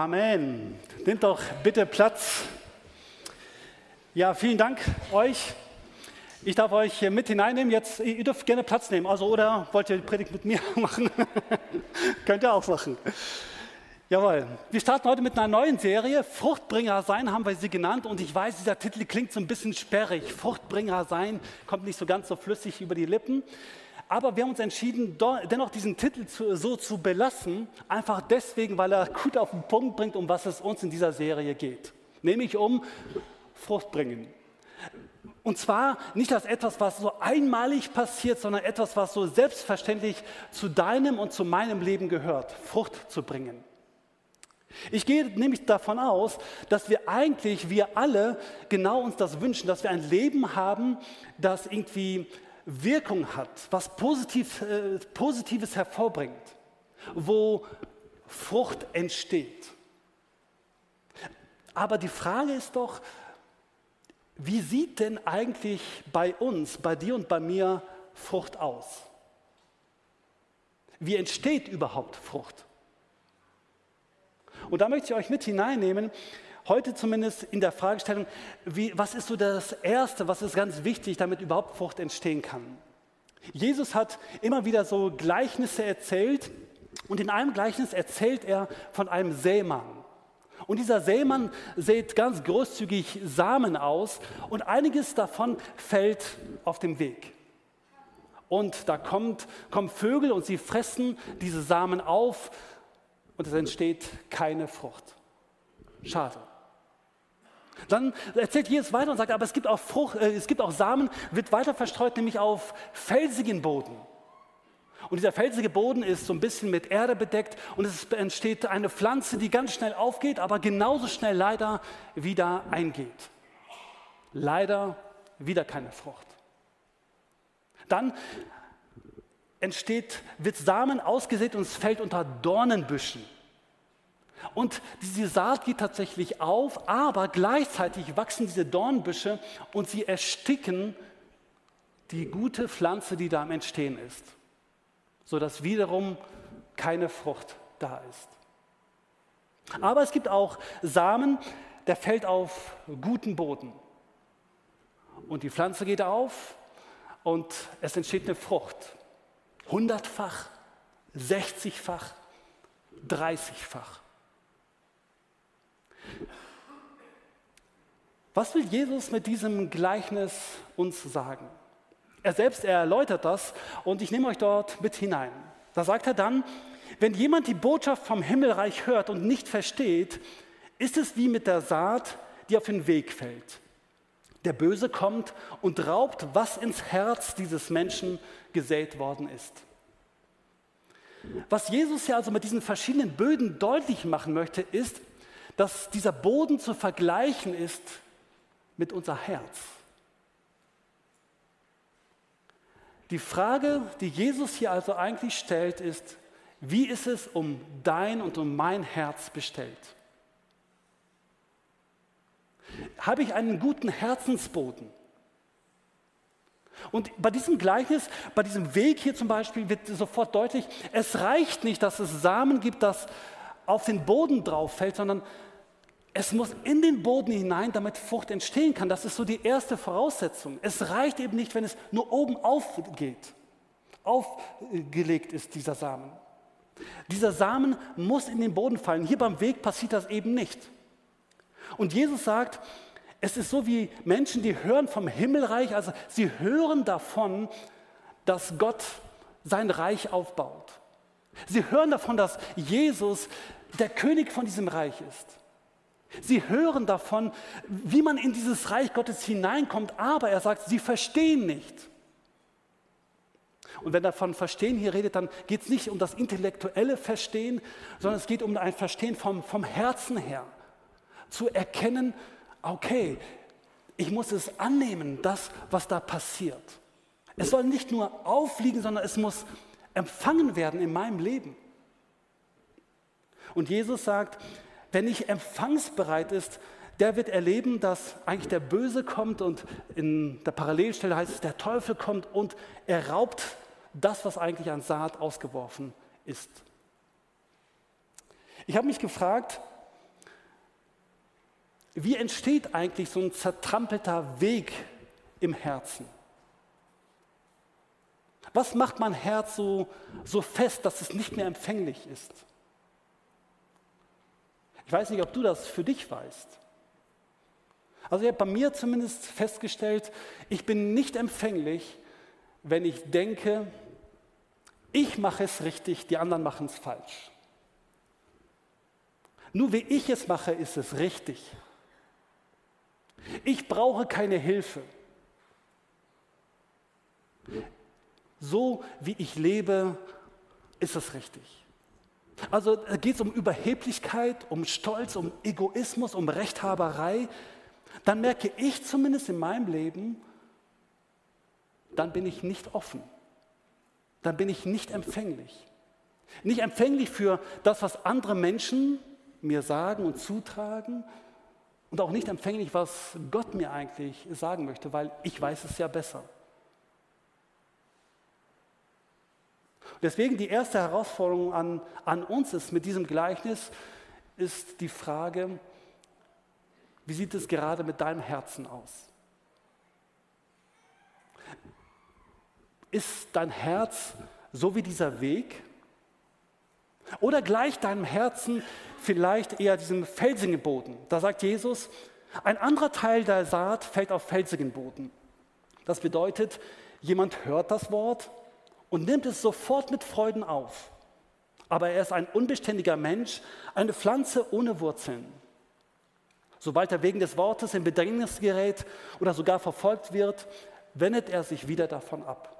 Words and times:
Amen. 0.00 0.78
Nehmt 1.04 1.22
doch 1.22 1.42
bitte 1.62 1.84
Platz. 1.84 2.44
Ja, 4.14 4.32
vielen 4.32 4.56
Dank 4.56 4.80
euch. 5.12 5.52
Ich 6.42 6.54
darf 6.54 6.72
euch 6.72 6.94
hier 6.94 7.10
mit 7.10 7.28
hineinnehmen. 7.28 7.70
Jetzt, 7.70 8.00
ihr 8.00 8.24
dürft 8.24 8.46
gerne 8.46 8.62
Platz 8.62 8.90
nehmen. 8.90 9.06
Also, 9.06 9.26
oder 9.26 9.68
wollt 9.72 9.90
ihr 9.90 9.96
die 9.96 10.02
Predigt 10.02 10.32
mit 10.32 10.46
mir 10.46 10.58
machen? 10.76 11.10
Könnt 12.24 12.42
ihr 12.42 12.50
auch 12.50 12.66
machen. 12.66 12.96
Jawohl. 14.08 14.46
Wir 14.70 14.80
starten 14.80 15.06
heute 15.06 15.20
mit 15.20 15.36
einer 15.36 15.48
neuen 15.48 15.78
Serie. 15.78 16.24
Fruchtbringer 16.24 17.02
sein 17.02 17.30
haben 17.30 17.44
wir 17.44 17.54
sie 17.54 17.68
genannt. 17.68 18.06
Und 18.06 18.22
ich 18.22 18.34
weiß, 18.34 18.56
dieser 18.56 18.78
Titel 18.78 19.04
klingt 19.04 19.32
so 19.32 19.38
ein 19.38 19.46
bisschen 19.46 19.74
sperrig. 19.74 20.32
Fruchtbringer 20.32 21.04
sein 21.04 21.40
kommt 21.66 21.84
nicht 21.84 21.98
so 21.98 22.06
ganz 22.06 22.28
so 22.28 22.36
flüssig 22.36 22.80
über 22.80 22.94
die 22.94 23.04
Lippen. 23.04 23.42
Aber 24.10 24.34
wir 24.34 24.42
haben 24.42 24.50
uns 24.50 24.58
entschieden, 24.58 25.16
dennoch 25.48 25.70
diesen 25.70 25.96
Titel 25.96 26.26
so 26.26 26.74
zu 26.74 26.98
belassen, 26.98 27.68
einfach 27.86 28.20
deswegen, 28.22 28.76
weil 28.76 28.90
er 28.90 29.06
gut 29.06 29.36
auf 29.36 29.52
den 29.52 29.62
Punkt 29.62 29.96
bringt, 29.96 30.16
um 30.16 30.28
was 30.28 30.46
es 30.46 30.60
uns 30.60 30.82
in 30.82 30.90
dieser 30.90 31.12
Serie 31.12 31.54
geht. 31.54 31.92
Nämlich 32.20 32.56
um 32.56 32.82
Frucht 33.54 33.92
bringen. 33.92 34.26
Und 35.44 35.58
zwar 35.58 35.96
nicht 36.14 36.32
als 36.32 36.44
etwas, 36.44 36.80
was 36.80 36.98
so 36.98 37.20
einmalig 37.20 37.94
passiert, 37.94 38.40
sondern 38.40 38.64
etwas, 38.64 38.96
was 38.96 39.14
so 39.14 39.28
selbstverständlich 39.28 40.16
zu 40.50 40.68
deinem 40.68 41.20
und 41.20 41.32
zu 41.32 41.44
meinem 41.44 41.80
Leben 41.80 42.08
gehört, 42.08 42.50
Frucht 42.50 43.12
zu 43.12 43.22
bringen. 43.22 43.62
Ich 44.90 45.06
gehe 45.06 45.26
nämlich 45.26 45.66
davon 45.66 46.00
aus, 46.00 46.38
dass 46.68 46.90
wir 46.90 47.08
eigentlich, 47.08 47.70
wir 47.70 47.96
alle 47.96 48.40
genau 48.68 49.02
uns 49.02 49.14
das 49.14 49.40
wünschen, 49.40 49.68
dass 49.68 49.84
wir 49.84 49.90
ein 49.90 50.10
Leben 50.10 50.56
haben, 50.56 50.98
das 51.38 51.66
irgendwie 51.66 52.26
Wirkung 52.70 53.36
hat, 53.36 53.50
was 53.70 53.96
positiv, 53.96 54.62
äh, 54.62 54.98
Positives 55.12 55.74
hervorbringt, 55.74 56.56
wo 57.14 57.66
Frucht 58.26 58.86
entsteht. 58.92 59.68
Aber 61.74 61.98
die 61.98 62.08
Frage 62.08 62.52
ist 62.52 62.76
doch, 62.76 63.00
wie 64.36 64.60
sieht 64.60 65.00
denn 65.00 65.18
eigentlich 65.26 65.82
bei 66.12 66.34
uns, 66.34 66.78
bei 66.78 66.94
dir 66.94 67.14
und 67.14 67.28
bei 67.28 67.40
mir 67.40 67.82
Frucht 68.14 68.56
aus? 68.56 69.02
Wie 70.98 71.16
entsteht 71.16 71.68
überhaupt 71.68 72.16
Frucht? 72.16 72.64
Und 74.70 74.80
da 74.80 74.88
möchte 74.88 75.12
ich 75.12 75.14
euch 75.14 75.30
mit 75.30 75.42
hineinnehmen, 75.42 76.10
heute 76.70 76.94
zumindest 76.94 77.42
in 77.42 77.60
der 77.60 77.72
Fragestellung, 77.72 78.26
wie, 78.64 78.96
was 78.96 79.14
ist 79.14 79.26
so 79.26 79.34
das 79.34 79.72
Erste, 79.72 80.28
was 80.28 80.40
ist 80.40 80.54
ganz 80.54 80.84
wichtig, 80.84 81.16
damit 81.16 81.40
überhaupt 81.40 81.76
Frucht 81.76 81.98
entstehen 81.98 82.42
kann. 82.42 82.78
Jesus 83.52 83.96
hat 83.96 84.18
immer 84.40 84.64
wieder 84.64 84.84
so 84.84 85.10
Gleichnisse 85.10 85.84
erzählt 85.84 86.50
und 87.08 87.18
in 87.18 87.28
einem 87.28 87.52
Gleichnis 87.52 87.92
erzählt 87.92 88.44
er 88.44 88.68
von 88.92 89.08
einem 89.08 89.32
Sämann. 89.32 89.82
Und 90.68 90.78
dieser 90.78 91.00
Sämann 91.00 91.50
sät 91.76 92.14
ganz 92.14 92.44
großzügig 92.44 93.18
Samen 93.24 93.76
aus 93.76 94.20
und 94.48 94.62
einiges 94.62 95.16
davon 95.16 95.56
fällt 95.76 96.24
auf 96.64 96.78
dem 96.78 97.00
Weg. 97.00 97.32
Und 98.48 98.88
da 98.88 98.96
kommt, 98.96 99.48
kommen 99.72 99.88
Vögel 99.88 100.30
und 100.30 100.46
sie 100.46 100.58
fressen 100.58 101.18
diese 101.40 101.62
Samen 101.62 102.00
auf 102.00 102.52
und 103.36 103.48
es 103.48 103.54
entsteht 103.54 104.08
keine 104.28 104.68
Frucht. 104.68 105.16
Schade. 106.04 106.38
Dann 107.88 108.12
erzählt 108.34 108.68
Jesus 108.68 108.92
weiter 108.92 109.10
und 109.10 109.16
sagt, 109.16 109.30
aber 109.30 109.44
es 109.44 109.52
gibt 109.52 109.66
auch, 109.66 109.78
Frucht, 109.78 110.16
äh, 110.16 110.32
es 110.32 110.46
gibt 110.46 110.60
auch 110.60 110.70
Samen, 110.70 111.10
wird 111.30 111.52
weiter 111.52 111.74
verstreut, 111.74 112.16
nämlich 112.16 112.38
auf 112.38 112.74
felsigen 112.92 113.62
Boden. 113.62 113.96
Und 115.08 115.16
dieser 115.16 115.32
felsige 115.32 115.70
Boden 115.70 116.02
ist 116.02 116.26
so 116.26 116.32
ein 116.32 116.40
bisschen 116.40 116.70
mit 116.70 116.90
Erde 116.90 117.16
bedeckt 117.16 117.56
und 117.76 117.84
es 117.84 118.04
entsteht 118.12 118.66
eine 118.66 118.90
Pflanze, 118.90 119.38
die 119.38 119.50
ganz 119.50 119.74
schnell 119.74 119.94
aufgeht, 119.94 120.38
aber 120.38 120.58
genauso 120.58 121.08
schnell 121.08 121.36
leider 121.36 121.80
wieder 122.14 122.64
eingeht. 122.70 123.30
Leider 124.32 124.96
wieder 125.38 125.64
keine 125.64 125.90
Frucht. 125.90 126.26
Dann 127.88 128.12
entsteht, 129.58 130.22
wird 130.38 130.56
Samen 130.56 131.00
ausgesät 131.00 131.54
und 131.54 131.62
es 131.62 131.76
fällt 131.76 132.00
unter 132.00 132.24
Dornenbüschen. 132.24 133.24
Und 134.54 134.82
diese 135.02 135.28
Saat 135.28 135.64
geht 135.64 135.78
tatsächlich 135.78 136.40
auf, 136.40 136.88
aber 136.88 137.28
gleichzeitig 137.28 138.16
wachsen 138.16 138.46
diese 138.46 138.64
Dornbüsche 138.64 139.38
und 139.72 139.88
sie 139.88 140.06
ersticken 140.06 140.96
die 142.10 142.26
gute 142.26 142.68
Pflanze, 142.68 143.16
die 143.16 143.28
da 143.28 143.42
am 143.42 143.50
Entstehen 143.50 143.98
ist, 143.98 144.24
sodass 145.24 145.62
wiederum 145.62 146.16
keine 146.76 147.08
Frucht 147.08 147.56
da 147.78 148.02
ist. 148.10 148.28
Aber 149.80 150.02
es 150.02 150.10
gibt 150.10 150.28
auch 150.28 150.58
Samen, 150.82 151.38
der 151.86 151.96
fällt 151.96 152.26
auf 152.26 152.74
guten 153.00 153.36
Boden. 153.36 153.72
Und 155.28 155.42
die 155.42 155.50
Pflanze 155.50 155.84
geht 155.84 156.02
auf 156.02 156.54
und 157.22 157.54
es 157.80 157.96
entsteht 157.96 158.24
eine 158.24 158.34
Frucht. 158.34 158.76
Hundertfach, 159.70 160.46
sechzigfach, 161.14 162.14
dreißigfach. 163.06 164.00
Was 168.34 168.54
will 168.54 168.64
Jesus 168.64 169.10
mit 169.10 169.26
diesem 169.26 169.70
Gleichnis 169.70 170.32
uns 170.76 171.02
sagen? 171.02 171.48
Er 172.22 172.32
selbst 172.32 172.64
er 172.64 172.78
erläutert 172.80 173.24
das 173.24 173.54
und 173.84 174.02
ich 174.02 174.10
nehme 174.10 174.28
euch 174.28 174.38
dort 174.38 174.80
mit 174.80 174.94
hinein. 174.94 175.32
Da 175.74 175.84
sagt 175.84 176.06
er 176.06 176.14
dann, 176.14 176.44
wenn 176.98 177.14
jemand 177.14 177.46
die 177.46 177.54
Botschaft 177.54 178.06
vom 178.06 178.22
Himmelreich 178.22 178.86
hört 178.86 179.10
und 179.10 179.24
nicht 179.26 179.48
versteht, 179.48 180.20
ist 180.78 180.96
es 180.96 181.16
wie 181.16 181.28
mit 181.28 181.46
der 181.46 181.60
Saat, 181.60 182.18
die 182.48 182.56
auf 182.56 182.64
den 182.64 182.86
Weg 182.86 183.12
fällt. 183.12 183.60
Der 184.44 184.52
Böse 184.52 184.88
kommt 184.88 185.34
und 185.60 185.86
raubt, 185.86 186.26
was 186.32 186.56
ins 186.56 186.82
Herz 186.84 187.34
dieses 187.34 187.70
Menschen 187.70 188.18
gesät 188.52 188.98
worden 188.98 189.28
ist. 189.28 189.62
Was 191.50 191.68
Jesus 191.68 192.06
ja 192.06 192.16
also 192.16 192.30
mit 192.30 192.44
diesen 192.44 192.62
verschiedenen 192.62 193.12
Böden 193.12 193.58
deutlich 193.58 194.04
machen 194.04 194.32
möchte, 194.32 194.62
ist, 194.62 195.00
dass 195.56 195.90
dieser 195.90 196.12
Boden 196.12 196.58
zu 196.58 196.74
vergleichen 196.74 197.54
ist 197.54 197.82
mit 198.76 198.92
unser 198.92 199.16
Herz. 199.16 199.58
Die 203.10 203.18
Frage, 203.18 203.82
die 204.00 204.08
Jesus 204.08 204.54
hier 204.54 204.70
also 204.70 204.94
eigentlich 204.94 205.36
stellt, 205.36 205.80
ist, 205.80 206.16
wie 206.60 206.86
ist 206.86 207.06
es 207.06 207.26
um 207.26 207.60
dein 207.82 208.20
und 208.20 208.38
um 208.38 208.54
mein 208.54 208.82
Herz 208.82 209.30
bestellt? 209.30 209.78
Habe 212.98 213.22
ich 213.22 213.34
einen 213.34 213.58
guten 213.58 213.88
Herzensboden? 213.88 214.88
Und 216.92 217.10
bei 217.18 217.30
diesem 217.30 217.58
Gleichnis, 217.58 218.08
bei 218.34 218.42
diesem 218.42 218.74
Weg 218.74 219.00
hier 219.00 219.14
zum 219.14 219.28
Beispiel 219.28 219.68
wird 219.68 219.86
sofort 219.86 220.34
deutlich, 220.34 220.64
es 220.92 221.18
reicht 221.18 221.64
nicht, 221.64 221.82
dass 221.82 221.98
es 221.98 222.22
Samen 222.22 222.60
gibt, 222.60 222.82
das 222.82 223.06
auf 223.70 223.84
den 223.84 224.04
Boden 224.04 224.44
drauf 224.44 224.74
fällt, 224.74 224.96
sondern 224.96 225.22
es 226.12 226.32
muss 226.32 226.54
in 226.64 226.82
den 226.82 227.02
Boden 227.02 227.32
hinein, 227.32 227.72
damit 227.72 227.96
Frucht 227.96 228.30
entstehen 228.30 228.74
kann. 228.74 228.88
Das 228.88 229.04
ist 229.04 229.16
so 229.16 229.24
die 229.24 229.42
erste 229.42 229.76
Voraussetzung. 229.76 230.58
Es 230.60 230.90
reicht 230.90 231.20
eben 231.20 231.36
nicht, 231.36 231.54
wenn 231.54 231.64
es 231.64 231.76
nur 231.92 232.12
oben 232.12 232.36
aufgeht, 232.36 233.32
aufgelegt 234.02 235.32
ist, 235.32 235.54
dieser 235.54 235.74
Samen. 235.74 236.10
Dieser 237.08 237.32
Samen 237.32 237.76
muss 237.96 238.28
in 238.28 238.40
den 238.40 238.54
Boden 238.54 238.78
fallen. 238.78 239.06
Hier 239.06 239.18
beim 239.18 239.40
Weg 239.40 239.62
passiert 239.62 239.92
das 239.92 240.08
eben 240.08 240.34
nicht. 240.34 240.58
Und 241.76 241.92
Jesus 241.92 242.24
sagt, 242.24 242.58
es 243.20 243.36
ist 243.36 243.50
so 243.50 243.66
wie 243.66 243.90
Menschen, 244.04 244.42
die 244.42 244.56
hören 244.56 244.88
vom 244.88 245.06
Himmelreich, 245.06 245.74
also 245.74 245.92
sie 246.08 246.30
hören 246.38 246.84
davon, 246.84 247.48
dass 248.24 248.54
Gott 248.58 248.82
sein 249.44 249.70
Reich 249.70 250.12
aufbaut. 250.12 250.59
Sie 251.48 251.64
hören 251.70 251.90
davon, 251.90 252.16
dass 252.16 252.38
Jesus 252.56 253.28
der 253.78 253.88
König 253.88 254.32
von 254.32 254.44
diesem 254.44 254.68
Reich 254.68 254.94
ist. 255.08 255.26
Sie 256.20 256.48
hören 256.48 256.86
davon, 256.86 257.32
wie 257.68 258.02
man 258.02 258.18
in 258.18 258.32
dieses 258.32 258.70
Reich 258.70 258.92
Gottes 258.92 259.22
hineinkommt, 259.22 259.94
aber 259.96 260.28
er 260.28 260.40
sagt, 260.40 260.68
sie 260.68 260.80
verstehen 260.80 261.46
nicht. 261.46 261.88
Und 263.82 263.92
wenn 263.92 264.04
er 264.04 264.12
von 264.12 264.34
Verstehen 264.34 264.76
hier 264.76 264.92
redet, 264.92 265.14
dann 265.14 265.28
geht 265.46 265.62
es 265.62 265.68
nicht 265.68 265.88
um 265.88 265.98
das 265.98 266.14
intellektuelle 266.14 266.96
Verstehen, 266.96 267.60
sondern 268.00 268.18
es 268.18 268.26
geht 268.26 268.42
um 268.42 268.56
ein 268.56 268.72
Verstehen 268.72 269.14
vom, 269.14 269.42
vom 269.42 269.62
Herzen 269.62 270.16
her. 270.16 270.44
Zu 271.30 271.48
erkennen, 271.48 272.12
okay, 272.62 273.16
ich 273.96 274.10
muss 274.10 274.32
es 274.32 274.58
annehmen, 274.58 275.20
das, 275.22 275.50
was 275.70 275.86
da 275.86 276.00
passiert. 276.00 276.80
Es 277.36 277.50
soll 277.50 277.64
nicht 277.64 277.92
nur 277.92 278.26
aufliegen, 278.26 278.82
sondern 278.82 279.04
es 279.04 279.16
muss 279.16 279.46
empfangen 279.94 280.56
werden 280.56 280.80
in 280.80 280.92
meinem 280.92 281.18
Leben. 281.18 281.56
Und 283.54 283.68
Jesus 283.68 284.04
sagt, 284.04 284.38
Wer 284.92 285.02
nicht 285.02 285.28
empfangsbereit 285.28 286.32
ist, 286.32 286.58
der 286.98 287.16
wird 287.16 287.28
erleben, 287.28 287.80
dass 287.80 288.16
eigentlich 288.26 288.48
der 288.48 288.60
Böse 288.60 289.04
kommt 289.04 289.40
und 289.40 289.64
in 289.94 290.42
der 290.44 290.50
Parallelstelle 290.50 291.16
heißt 291.16 291.32
es, 291.32 291.40
der 291.40 291.56
Teufel 291.56 291.94
kommt 291.94 292.26
und 292.32 292.56
er 292.86 293.08
raubt 293.08 293.56
das, 293.94 294.24
was 294.24 294.36
eigentlich 294.36 294.70
an 294.70 294.82
Saat 294.82 295.20
ausgeworfen 295.20 295.94
ist. 296.24 296.50
Ich 298.66 298.76
habe 298.76 298.86
mich 298.86 298.98
gefragt, 298.98 299.60
Wie 301.94 302.16
entsteht 302.16 302.74
eigentlich 302.74 303.10
so 303.10 303.20
ein 303.20 303.32
zertrampelter 303.32 304.40
Weg 304.40 304.72
im 305.40 305.52
Herzen? 305.52 306.06
Was 308.52 308.74
macht 308.74 308.98
mein 308.98 309.12
Herz 309.12 309.56
so, 309.56 309.86
so 310.24 310.42
fest, 310.42 310.84
dass 310.84 311.00
es 311.00 311.14
nicht 311.14 311.36
mehr 311.36 311.46
empfänglich 311.46 312.06
ist? 312.06 312.32
Ich 314.86 314.92
weiß 314.92 315.10
nicht, 315.10 315.22
ob 315.22 315.32
du 315.32 315.42
das 315.42 315.68
für 315.68 315.84
dich 315.84 316.10
weißt. 316.10 316.48
Also 318.08 318.24
ich 318.24 318.28
habe 318.28 318.38
bei 318.38 318.50
mir 318.50 318.72
zumindest 318.72 319.24
festgestellt, 319.24 320.10
ich 320.48 320.66
bin 320.66 320.94
nicht 320.94 321.14
empfänglich, 321.14 321.96
wenn 322.64 322.84
ich 322.84 323.08
denke, 323.08 323.68
ich 324.90 325.16
mache 325.16 325.44
es 325.44 325.62
richtig, 325.62 326.08
die 326.08 326.16
anderen 326.16 326.42
machen 326.42 326.66
es 326.66 326.76
falsch. 326.76 327.30
Nur 329.52 329.72
wie 329.72 329.84
ich 329.88 330.08
es 330.10 330.26
mache, 330.26 330.50
ist 330.50 330.76
es 330.76 330.98
richtig. 330.98 331.40
Ich 333.44 333.68
brauche 333.68 334.06
keine 334.06 334.38
Hilfe. 334.38 334.82
So 338.40 338.82
wie 339.00 339.14
ich 339.18 339.36
lebe, 339.36 339.96
ist 340.80 340.96
es 340.96 341.14
richtig. 341.14 341.42
Also 342.50 342.78
geht 343.00 343.16
es 343.16 343.20
um 343.20 343.30
Überheblichkeit, 343.32 344.46
um 344.48 344.64
Stolz, 344.64 345.14
um 345.16 345.30
Egoismus, 345.44 346.14
um 346.14 346.28
Rechthaberei. 346.28 347.28
Dann 348.04 348.22
merke 348.22 348.50
ich 348.56 348.84
zumindest 348.84 349.28
in 349.28 349.38
meinem 349.38 349.70
Leben, 349.70 350.20
dann 351.94 352.12
bin 352.12 352.24
ich 352.24 352.42
nicht 352.42 352.74
offen. 352.74 353.02
Dann 354.22 354.36
bin 354.36 354.48
ich 354.48 354.64
nicht 354.64 354.90
empfänglich. 354.90 355.66
Nicht 356.42 356.60
empfänglich 356.60 357.10
für 357.10 357.40
das, 357.62 357.82
was 357.82 358.06
andere 358.06 358.34
Menschen 358.34 358.98
mir 359.42 359.62
sagen 359.62 360.04
und 360.04 360.18
zutragen 360.18 361.04
und 361.90 362.00
auch 362.00 362.10
nicht 362.10 362.28
empfänglich, 362.28 362.72
was 362.72 363.16
Gott 363.30 363.54
mir 363.54 363.72
eigentlich 363.72 364.28
sagen 364.30 364.64
möchte, 364.64 364.92
weil 364.92 365.10
ich 365.24 365.40
weiß 365.40 365.64
es 365.64 365.78
ja 365.78 365.88
besser. 365.88 366.22
Deswegen 370.02 370.36
die 370.36 370.48
erste 370.48 370.78
Herausforderung 370.78 371.52
an, 371.52 371.80
an 372.04 372.24
uns 372.24 372.54
ist 372.54 372.72
mit 372.72 372.84
diesem 372.86 373.06
Gleichnis, 373.06 373.70
ist 374.36 374.80
die 374.80 374.88
Frage, 374.88 375.58
wie 377.04 377.12
sieht 377.12 377.34
es 377.34 377.48
gerade 377.48 377.84
mit 377.84 378.00
deinem 378.00 378.20
Herzen 378.20 378.66
aus? 378.66 379.06
Ist 382.90 383.28
dein 383.32 383.50
Herz 383.50 384.14
so 384.52 384.74
wie 384.74 384.82
dieser 384.82 385.20
Weg? 385.20 385.62
Oder 387.20 387.42
gleicht 387.42 387.84
deinem 387.84 388.04
Herzen 388.04 388.62
vielleicht 389.00 389.60
eher 389.60 389.76
diesem 389.76 390.06
felsigen 390.06 390.60
Boden? 390.60 390.96
Da 391.08 391.20
sagt 391.20 391.42
Jesus, 391.42 391.90
ein 392.44 392.56
anderer 392.56 392.92
Teil 392.92 393.24
der 393.24 393.44
Saat 393.44 393.84
fällt 393.84 394.12
auf 394.12 394.22
felsigen 394.22 394.70
Boden. 394.70 395.10
Das 395.84 396.00
bedeutet, 396.00 396.60
jemand 397.00 397.44
hört 397.44 397.70
das 397.70 397.90
Wort 397.90 398.30
und 398.90 399.06
nimmt 399.06 399.24
es 399.24 399.40
sofort 399.40 399.90
mit 399.90 400.04
Freuden 400.04 400.44
auf. 400.44 400.90
Aber 401.68 401.90
er 401.90 402.02
ist 402.02 402.12
ein 402.12 402.26
unbeständiger 402.26 402.96
Mensch, 402.96 403.40
eine 403.74 403.94
Pflanze 403.94 404.52
ohne 404.52 404.80
Wurzeln. 404.80 405.24
Sobald 406.58 406.92
er 406.92 407.02
wegen 407.02 407.20
des 407.20 407.36
Wortes 407.38 407.72
in 407.72 407.84
Bedrängnis 407.84 408.40
gerät 408.40 408.84
oder 409.18 409.32
sogar 409.32 409.58
verfolgt 409.58 410.12
wird, 410.12 410.46
wendet 410.92 411.30
er 411.30 411.42
sich 411.42 411.68
wieder 411.68 411.86
davon 411.86 412.22
ab. 412.24 412.56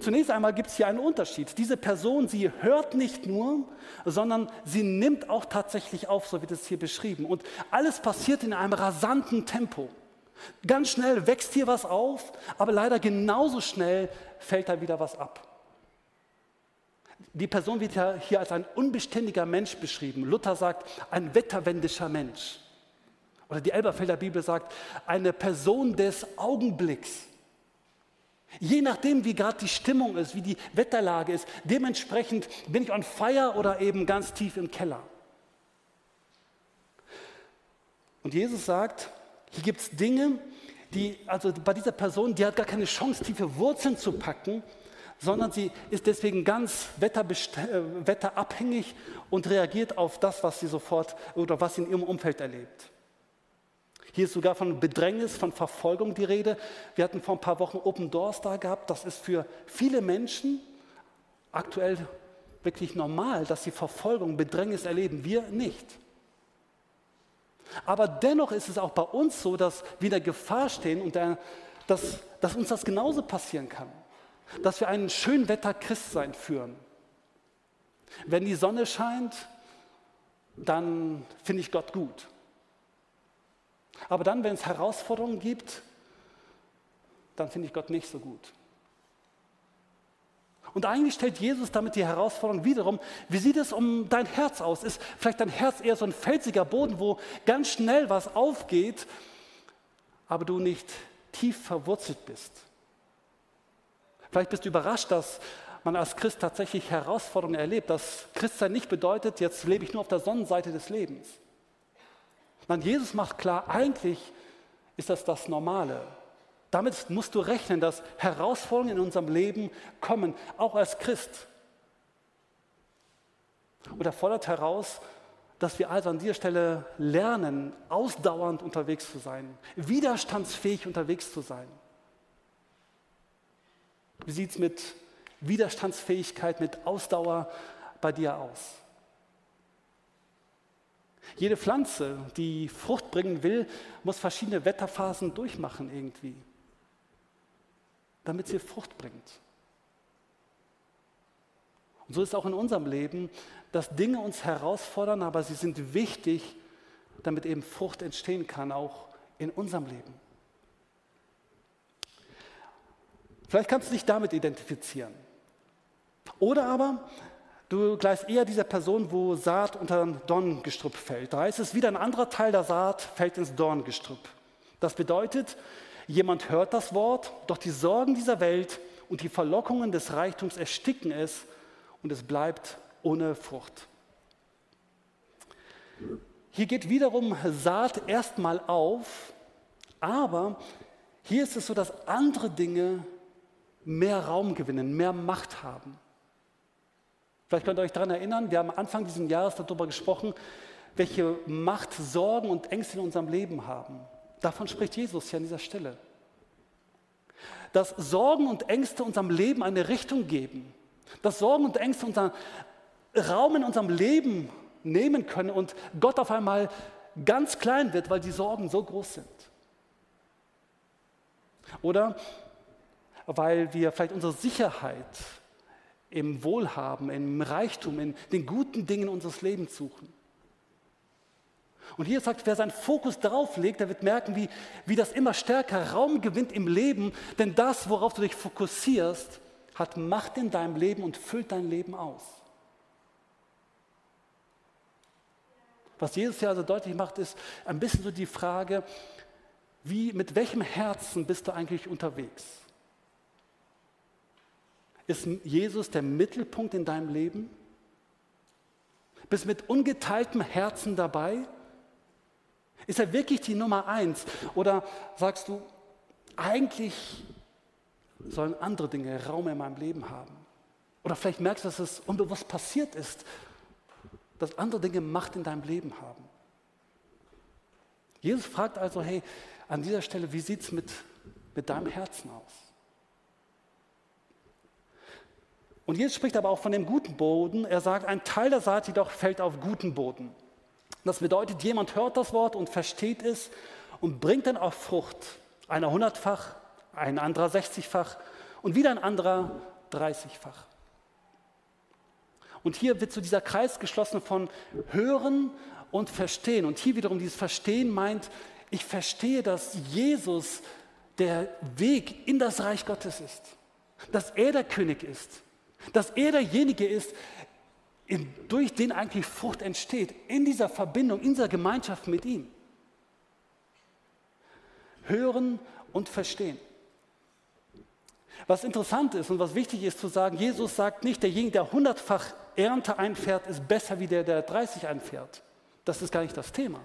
Zunächst 0.00 0.30
einmal 0.30 0.52
gibt 0.52 0.68
es 0.68 0.76
hier 0.76 0.88
einen 0.88 0.98
Unterschied. 0.98 1.56
Diese 1.56 1.76
Person, 1.76 2.26
sie 2.28 2.50
hört 2.60 2.94
nicht 2.94 3.26
nur, 3.26 3.68
sondern 4.04 4.50
sie 4.64 4.82
nimmt 4.82 5.30
auch 5.30 5.44
tatsächlich 5.44 6.08
auf, 6.08 6.26
so 6.26 6.40
wird 6.40 6.50
es 6.50 6.66
hier 6.66 6.78
beschrieben. 6.78 7.24
Und 7.24 7.44
alles 7.70 8.00
passiert 8.00 8.42
in 8.42 8.52
einem 8.52 8.72
rasanten 8.72 9.46
Tempo. 9.46 9.88
Ganz 10.66 10.90
schnell 10.90 11.26
wächst 11.26 11.54
hier 11.54 11.66
was 11.66 11.84
auf, 11.84 12.32
aber 12.58 12.72
leider 12.72 12.98
genauso 12.98 13.60
schnell 13.60 14.08
fällt 14.38 14.68
da 14.68 14.80
wieder 14.80 15.00
was 15.00 15.18
ab. 15.18 15.46
Die 17.32 17.46
Person 17.46 17.80
wird 17.80 17.94
ja 17.94 18.14
hier 18.14 18.40
als 18.40 18.52
ein 18.52 18.64
unbeständiger 18.74 19.46
Mensch 19.46 19.76
beschrieben. 19.76 20.24
Luther 20.24 20.56
sagt, 20.56 20.88
ein 21.10 21.34
wetterwendischer 21.34 22.08
Mensch. 22.08 22.60
Oder 23.48 23.60
die 23.60 23.72
Elberfelder 23.72 24.16
Bibel 24.16 24.42
sagt, 24.42 24.72
eine 25.06 25.32
Person 25.32 25.96
des 25.96 26.26
Augenblicks. 26.38 27.24
Je 28.60 28.82
nachdem, 28.82 29.24
wie 29.24 29.34
gerade 29.34 29.58
die 29.58 29.68
Stimmung 29.68 30.16
ist, 30.16 30.34
wie 30.34 30.42
die 30.42 30.56
Wetterlage 30.72 31.32
ist, 31.32 31.46
dementsprechend 31.64 32.48
bin 32.68 32.84
ich 32.84 32.92
on 32.92 33.02
fire 33.02 33.54
oder 33.56 33.80
eben 33.80 34.06
ganz 34.06 34.32
tief 34.32 34.56
im 34.56 34.70
Keller. 34.70 35.02
Und 38.22 38.32
Jesus 38.32 38.64
sagt, 38.64 39.10
hier 39.54 39.62
gibt 39.62 39.80
es 39.80 39.90
Dinge, 39.90 40.38
die, 40.92 41.16
also 41.26 41.52
bei 41.52 41.74
dieser 41.74 41.92
Person, 41.92 42.34
die 42.34 42.44
hat 42.44 42.56
gar 42.56 42.66
keine 42.66 42.84
Chance, 42.84 43.24
tiefe 43.24 43.56
Wurzeln 43.56 43.96
zu 43.96 44.12
packen, 44.12 44.62
sondern 45.18 45.52
sie 45.52 45.70
ist 45.90 46.06
deswegen 46.06 46.44
ganz 46.44 46.88
äh, 47.00 47.10
wetterabhängig 48.04 48.94
und 49.30 49.48
reagiert 49.48 49.96
auf 49.96 50.18
das, 50.18 50.42
was 50.42 50.60
sie 50.60 50.66
sofort 50.66 51.16
oder 51.34 51.60
was 51.60 51.76
sie 51.76 51.82
in 51.82 51.90
ihrem 51.90 52.02
Umfeld 52.02 52.40
erlebt. 52.40 52.90
Hier 54.12 54.26
ist 54.26 54.32
sogar 54.32 54.54
von 54.54 54.78
Bedrängnis, 54.78 55.36
von 55.36 55.50
Verfolgung 55.50 56.14
die 56.14 56.24
Rede. 56.24 56.56
Wir 56.94 57.04
hatten 57.04 57.20
vor 57.20 57.34
ein 57.34 57.40
paar 57.40 57.58
Wochen 57.58 57.78
Open 57.78 58.10
Doors 58.10 58.40
da 58.40 58.56
gehabt. 58.56 58.88
Das 58.90 59.04
ist 59.04 59.18
für 59.18 59.44
viele 59.66 60.00
Menschen 60.00 60.60
aktuell 61.50 61.96
wirklich 62.62 62.94
normal, 62.94 63.44
dass 63.44 63.64
sie 63.64 63.72
Verfolgung, 63.72 64.36
Bedrängnis 64.36 64.84
erleben. 64.84 65.24
Wir 65.24 65.42
nicht. 65.42 65.98
Aber 67.86 68.08
dennoch 68.08 68.52
ist 68.52 68.68
es 68.68 68.78
auch 68.78 68.90
bei 68.90 69.02
uns 69.02 69.42
so, 69.42 69.56
dass 69.56 69.82
wir 69.98 70.06
in 70.06 70.10
der 70.10 70.20
Gefahr 70.20 70.68
stehen 70.68 71.00
und 71.02 71.14
der, 71.14 71.38
dass, 71.86 72.18
dass 72.40 72.56
uns 72.56 72.68
das 72.68 72.84
genauso 72.84 73.22
passieren 73.22 73.68
kann. 73.68 73.90
Dass 74.62 74.80
wir 74.80 74.88
einen 74.88 75.10
schönen 75.10 75.48
Wetter 75.48 75.74
Christsein 75.74 76.34
führen. 76.34 76.76
Wenn 78.26 78.44
die 78.44 78.54
Sonne 78.54 78.86
scheint, 78.86 79.48
dann 80.56 81.26
finde 81.42 81.60
ich 81.60 81.72
Gott 81.72 81.92
gut. 81.92 82.28
Aber 84.08 84.24
dann, 84.24 84.44
wenn 84.44 84.54
es 84.54 84.66
Herausforderungen 84.66 85.40
gibt, 85.40 85.82
dann 87.36 87.48
finde 87.48 87.66
ich 87.66 87.74
Gott 87.74 87.90
nicht 87.90 88.08
so 88.08 88.18
gut. 88.18 88.52
Und 90.74 90.86
eigentlich 90.86 91.14
stellt 91.14 91.38
Jesus 91.38 91.70
damit 91.70 91.94
die 91.94 92.04
Herausforderung 92.04 92.64
wiederum, 92.64 92.98
wie 93.28 93.38
sieht 93.38 93.56
es 93.56 93.72
um 93.72 94.08
dein 94.08 94.26
Herz 94.26 94.60
aus? 94.60 94.82
Ist 94.82 95.00
vielleicht 95.18 95.40
dein 95.40 95.48
Herz 95.48 95.80
eher 95.80 95.94
so 95.94 96.04
ein 96.04 96.12
felsiger 96.12 96.64
Boden, 96.64 96.98
wo 96.98 97.18
ganz 97.46 97.68
schnell 97.68 98.10
was 98.10 98.34
aufgeht, 98.34 99.06
aber 100.28 100.44
du 100.44 100.58
nicht 100.58 100.86
tief 101.30 101.64
verwurzelt 101.64 102.26
bist? 102.26 102.50
Vielleicht 104.32 104.50
bist 104.50 104.64
du 104.64 104.68
überrascht, 104.68 105.12
dass 105.12 105.38
man 105.84 105.94
als 105.94 106.16
Christ 106.16 106.40
tatsächlich 106.40 106.90
Herausforderungen 106.90 107.60
erlebt, 107.60 107.88
dass 107.88 108.26
Christsein 108.34 108.72
nicht 108.72 108.88
bedeutet, 108.88 109.38
jetzt 109.38 109.64
lebe 109.64 109.84
ich 109.84 109.92
nur 109.92 110.00
auf 110.00 110.08
der 110.08 110.18
Sonnenseite 110.18 110.72
des 110.72 110.88
Lebens. 110.88 111.28
Nein, 112.66 112.82
Jesus 112.82 113.14
macht 113.14 113.38
klar, 113.38 113.68
eigentlich 113.68 114.18
ist 114.96 115.10
das 115.10 115.24
das 115.24 115.46
Normale. 115.46 116.00
Damit 116.74 117.08
musst 117.08 117.36
du 117.36 117.38
rechnen, 117.38 117.78
dass 117.78 118.02
Herausforderungen 118.16 118.96
in 118.96 118.98
unserem 118.98 119.28
Leben 119.28 119.70
kommen, 120.00 120.34
auch 120.56 120.74
als 120.74 120.98
Christ. 120.98 121.46
Und 123.88 124.04
er 124.04 124.12
fordert 124.12 124.48
heraus, 124.48 125.00
dass 125.60 125.78
wir 125.78 125.88
also 125.88 126.10
an 126.10 126.18
dieser 126.18 126.34
Stelle 126.34 126.84
lernen, 126.98 127.72
ausdauernd 127.88 128.60
unterwegs 128.60 129.08
zu 129.08 129.20
sein, 129.20 129.56
widerstandsfähig 129.76 130.84
unterwegs 130.84 131.32
zu 131.32 131.42
sein. 131.42 131.68
Wie 134.26 134.32
sieht 134.32 134.50
es 134.50 134.58
mit 134.58 134.82
Widerstandsfähigkeit, 135.42 136.58
mit 136.58 136.84
Ausdauer 136.84 137.52
bei 138.00 138.10
dir 138.10 138.36
aus? 138.36 138.72
Jede 141.36 141.56
Pflanze, 141.56 142.18
die 142.36 142.68
Frucht 142.68 143.12
bringen 143.12 143.44
will, 143.44 143.68
muss 144.02 144.18
verschiedene 144.18 144.64
Wetterphasen 144.64 145.34
durchmachen 145.34 145.88
irgendwie, 145.94 146.34
damit 148.24 148.48
sie 148.48 148.58
Frucht 148.58 148.96
bringt. 148.98 149.40
Und 152.08 152.14
so 152.14 152.22
ist 152.22 152.30
es 152.30 152.34
auch 152.34 152.46
in 152.46 152.54
unserem 152.54 152.86
Leben, 152.86 153.30
dass 153.72 153.94
Dinge 153.94 154.20
uns 154.20 154.44
herausfordern, 154.44 155.22
aber 155.22 155.42
sie 155.42 155.54
sind 155.54 155.94
wichtig, 155.94 156.56
damit 157.22 157.46
eben 157.46 157.62
Frucht 157.62 158.02
entstehen 158.02 158.46
kann, 158.46 158.72
auch 158.72 159.06
in 159.38 159.50
unserem 159.50 159.86
Leben. 159.86 160.14
Vielleicht 163.48 163.68
kannst 163.68 163.88
du 163.88 163.92
dich 163.94 164.04
damit 164.04 164.32
identifizieren. 164.32 165.14
Oder 166.38 166.66
aber 166.66 167.08
Du 167.68 167.96
gleichst 167.96 168.28
eher 168.28 168.44
dieser 168.44 168.64
Person, 168.64 169.10
wo 169.10 169.34
Saat 169.36 169.74
unter 169.74 170.06
Dorngestrüpp 170.06 170.94
fällt. 170.94 171.32
Da 171.32 171.40
heißt 171.40 171.58
es 171.58 171.74
wieder, 171.74 171.88
ein 171.88 171.96
anderer 171.96 172.28
Teil 172.28 172.52
der 172.52 172.62
Saat 172.62 173.02
fällt 173.02 173.38
ins 173.38 173.54
Dorngestrüpp. 173.54 174.28
Das 174.80 174.94
bedeutet, 174.94 175.56
jemand 176.06 176.50
hört 176.50 176.74
das 176.74 176.94
Wort, 176.94 177.32
doch 177.46 177.58
die 177.58 177.70
Sorgen 177.70 178.14
dieser 178.14 178.40
Welt 178.40 178.78
und 179.08 179.22
die 179.22 179.28
Verlockungen 179.28 179.92
des 179.92 180.12
Reichtums 180.12 180.56
ersticken 180.56 181.10
es 181.10 181.44
und 182.02 182.12
es 182.12 182.22
bleibt 182.22 182.78
ohne 183.02 183.34
Frucht. 183.34 183.86
hier 186.50 186.66
geht 186.66 186.88
wiederum 186.88 187.36
Saat 187.62 188.08
erstmal 188.08 188.60
auf, 188.66 189.32
aber 190.00 190.56
hier 191.22 191.42
ist 191.42 191.56
es 191.56 191.66
so, 191.66 191.74
dass 191.74 192.06
andere 192.06 192.50
Dinge 192.50 193.04
mehr 193.84 194.26
Raum 194.26 194.54
gewinnen, 194.54 194.94
mehr 194.94 195.12
Macht 195.12 195.62
haben. 195.62 195.98
Vielleicht 197.48 197.66
könnt 197.66 197.78
ihr 197.78 197.82
euch 197.82 197.92
daran 197.92 198.10
erinnern, 198.10 198.50
wir 198.50 198.58
haben 198.58 198.70
Anfang 198.70 199.06
dieses 199.06 199.28
Jahres 199.30 199.54
darüber 199.54 199.86
gesprochen, 199.86 200.34
welche 200.96 201.38
Macht 201.46 201.92
Sorgen 201.92 202.50
und 202.50 202.72
Ängste 202.72 202.98
in 202.98 203.04
unserem 203.04 203.28
Leben 203.28 203.66
haben. 203.66 204.00
Davon 204.44 204.68
spricht 204.68 204.94
Jesus 204.94 205.30
hier 205.30 205.38
an 205.38 205.44
dieser 205.44 205.58
Stelle. 205.58 205.96
Dass 207.72 207.94
Sorgen 207.96 208.46
und 208.46 208.68
Ängste 208.68 209.02
unserem 209.02 209.30
Leben 209.30 209.62
eine 209.62 209.88
Richtung 209.88 210.26
geben. 210.26 210.70
Dass 211.22 211.38
Sorgen 211.38 211.64
und 211.64 211.78
Ängste 211.78 212.04
unseren 212.04 212.30
Raum 213.16 213.56
in 213.56 213.64
unserem 213.64 213.88
Leben 213.88 214.50
nehmen 214.82 215.24
können 215.24 215.48
und 215.48 215.74
Gott 215.98 216.18
auf 216.18 216.30
einmal 216.30 216.68
ganz 217.24 217.58
klein 217.58 217.94
wird, 217.94 218.10
weil 218.10 218.20
die 218.20 218.32
Sorgen 218.32 218.68
so 218.68 218.84
groß 218.84 219.14
sind. 219.14 219.26
Oder 221.80 222.14
weil 223.24 223.72
wir 223.72 223.92
vielleicht 223.92 224.12
unsere 224.12 224.34
Sicherheit 224.34 225.06
im 226.10 226.44
Wohlhaben, 226.44 227.08
im 227.08 227.40
Reichtum, 227.40 227.98
in 227.98 228.14
den 228.30 228.44
guten 228.44 228.84
Dingen 228.84 229.08
unseres 229.08 229.40
Lebens 229.40 229.74
suchen. 229.74 230.12
Und 231.96 232.06
hier 232.06 232.20
sagt, 232.20 232.46
wer 232.46 232.56
seinen 232.56 232.70
Fokus 232.70 233.18
darauf 233.18 233.56
legt, 233.56 233.80
der 233.80 233.88
wird 233.88 234.02
merken, 234.02 234.34
wie, 234.34 234.48
wie 234.86 234.96
das 234.96 235.12
immer 235.12 235.34
stärker 235.34 235.92
Raum 235.92 236.20
gewinnt 236.20 236.52
im 236.52 236.66
Leben, 236.66 237.12
denn 237.38 237.54
das, 237.54 237.88
worauf 237.88 238.14
du 238.14 238.22
dich 238.22 238.34
fokussierst, 238.34 239.40
hat 239.74 239.96
Macht 239.96 240.36
in 240.36 240.50
deinem 240.50 240.76
Leben 240.76 241.02
und 241.02 241.16
füllt 241.16 241.52
dein 241.52 241.68
Leben 241.68 241.94
aus. 241.94 242.22
Was 245.98 246.16
Jesus 246.16 246.38
hier 246.38 246.48
also 246.48 246.62
deutlich 246.62 246.94
macht, 246.94 247.18
ist 247.18 247.38
ein 247.64 247.78
bisschen 247.78 248.02
so 248.02 248.10
die 248.10 248.26
Frage, 248.26 248.82
wie, 249.84 250.12
mit 250.12 250.34
welchem 250.34 250.60
Herzen 250.60 251.26
bist 251.26 251.46
du 251.46 251.52
eigentlich 251.52 251.86
unterwegs? 251.86 252.44
Ist 255.06 255.26
Jesus 255.44 255.90
der 255.90 256.02
Mittelpunkt 256.02 256.74
in 256.74 256.84
deinem 256.84 257.12
Leben? 257.12 257.50
Bist 259.28 259.44
du 259.44 259.48
mit 259.48 259.68
ungeteiltem 259.68 260.40
Herzen 260.40 260.96
dabei? 260.96 261.46
Ist 262.86 262.98
er 262.98 263.12
wirklich 263.12 263.40
die 263.40 263.54
Nummer 263.54 263.86
eins? 263.86 264.24
Oder 264.54 264.84
sagst 265.16 265.48
du, 265.48 265.62
eigentlich 266.36 267.24
sollen 268.28 268.54
andere 268.60 268.88
Dinge 268.88 269.24
Raum 269.26 269.48
in 269.48 269.58
meinem 269.58 269.76
Leben 269.76 270.10
haben? 270.10 270.34
Oder 271.02 271.16
vielleicht 271.16 271.40
merkst 271.40 271.64
du, 271.64 271.68
dass 271.68 271.78
es 271.78 272.00
unbewusst 272.00 272.48
passiert 272.48 272.94
ist, 272.94 273.24
dass 274.38 274.58
andere 274.58 274.80
Dinge 274.80 275.00
Macht 275.00 275.36
in 275.36 275.44
deinem 275.44 275.62
Leben 275.62 275.92
haben. 276.00 276.24
Jesus 278.20 278.46
fragt 278.46 278.78
also, 278.78 279.02
hey, 279.02 279.22
an 279.68 279.82
dieser 279.82 280.02
Stelle, 280.02 280.32
wie 280.32 280.40
sieht 280.40 280.62
es 280.62 280.72
mit, 280.72 280.90
mit 281.54 281.68
deinem 281.68 281.86
Herzen 281.86 282.30
aus? 282.30 282.52
Und 285.86 285.98
Jesus 285.98 286.14
spricht 286.14 286.36
aber 286.36 286.48
auch 286.48 286.58
von 286.58 286.72
dem 286.72 286.86
guten 286.86 287.16
Boden. 287.16 287.66
Er 287.66 287.82
sagt, 287.82 288.06
ein 288.06 288.24
Teil 288.24 288.48
der 288.48 288.60
Saat 288.60 288.86
jedoch 288.86 289.10
fällt 289.10 289.40
auf 289.40 289.60
guten 289.60 289.94
Boden. 289.94 290.34
Das 291.04 291.18
bedeutet, 291.18 291.62
jemand 291.62 291.94
hört 291.96 292.16
das 292.16 292.32
Wort 292.32 292.56
und 292.56 292.70
versteht 292.70 293.22
es 293.22 293.50
und 294.00 294.20
bringt 294.20 294.46
dann 294.46 294.56
auch 294.56 294.72
Frucht. 294.72 295.16
Einer 295.68 295.90
hundertfach, 295.90 296.56
ein 296.94 297.18
anderer 297.18 297.48
sechzigfach 297.48 298.16
und 298.62 298.74
wieder 298.74 298.90
ein 298.90 298.98
anderer 298.98 299.60
dreißigfach. 299.90 300.64
Und 302.62 302.76
hier 302.76 303.00
wird 303.00 303.12
so 303.12 303.20
dieser 303.20 303.42
Kreis 303.42 303.78
geschlossen 303.78 304.22
von 304.22 304.48
Hören 304.90 305.50
und 305.90 306.08
Verstehen. 306.08 306.64
Und 306.64 306.78
hier 306.78 306.96
wiederum 306.96 307.18
dieses 307.18 307.36
Verstehen 307.36 307.90
meint, 307.90 308.30
ich 308.70 308.84
verstehe, 308.84 309.42
dass 309.42 309.76
Jesus 309.92 310.62
der 311.18 311.48
Weg 311.76 312.26
in 312.26 312.38
das 312.38 312.62
Reich 312.62 312.86
Gottes 312.86 313.20
ist. 313.20 313.42
Dass 314.10 314.30
er 314.30 314.52
der 314.52 314.64
König 314.64 315.02
ist. 315.02 315.42
Dass 315.92 316.10
er 316.10 316.32
derjenige 316.32 316.86
ist, 316.86 317.14
durch 318.48 318.74
den 318.74 318.92
eigentlich 318.92 319.26
Frucht 319.26 319.62
entsteht. 319.62 320.14
In 320.28 320.44
dieser 320.44 320.68
Verbindung, 320.68 321.20
in 321.20 321.30
dieser 321.30 321.48
Gemeinschaft 321.48 322.06
mit 322.06 322.24
ihm. 322.24 322.48
Hören 325.04 325.58
und 325.92 326.08
verstehen. 326.08 326.58
Was 328.46 328.64
interessant 328.64 329.14
ist 329.14 329.30
und 329.30 329.38
was 329.38 329.54
wichtig 329.54 329.82
ist 329.84 329.98
zu 329.98 330.08
sagen, 330.08 330.36
Jesus 330.36 330.76
sagt 330.76 331.04
nicht, 331.04 331.22
derjenige, 331.22 331.52
der 331.52 331.72
hundertfach 331.72 332.34
Ernte 332.56 332.98
einfährt, 332.98 333.46
ist 333.46 333.66
besser 333.66 333.98
wie 334.00 334.06
der, 334.06 334.22
der 334.22 334.42
30 334.42 334.86
einfährt. 334.86 335.42
Das 335.84 336.02
ist 336.02 336.12
gar 336.12 336.22
nicht 336.22 336.36
das 336.36 336.52
Thema. 336.52 336.80